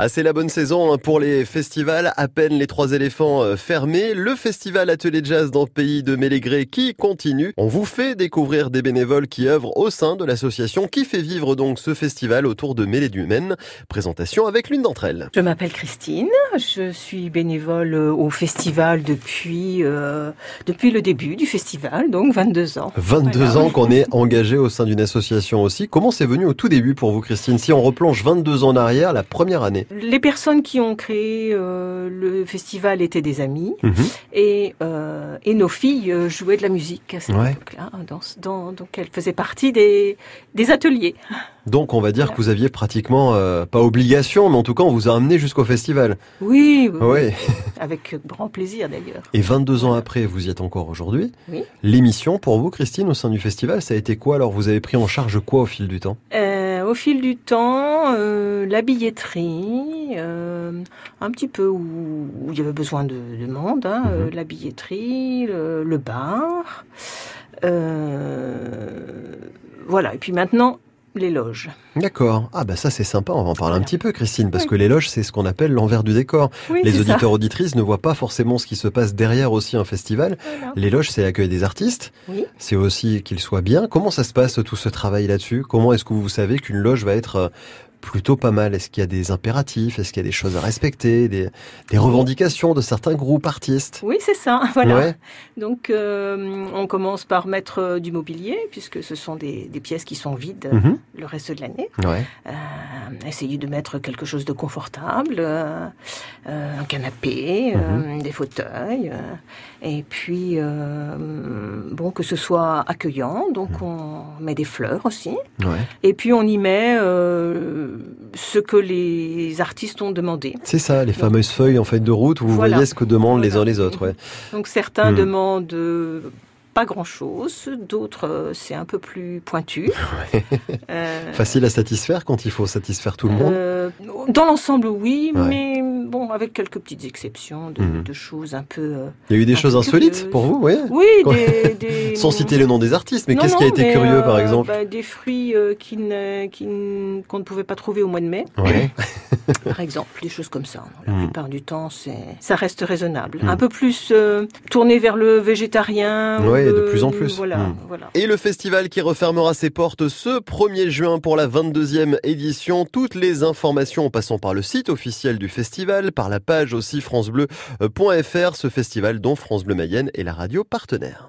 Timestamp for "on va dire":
41.92-42.30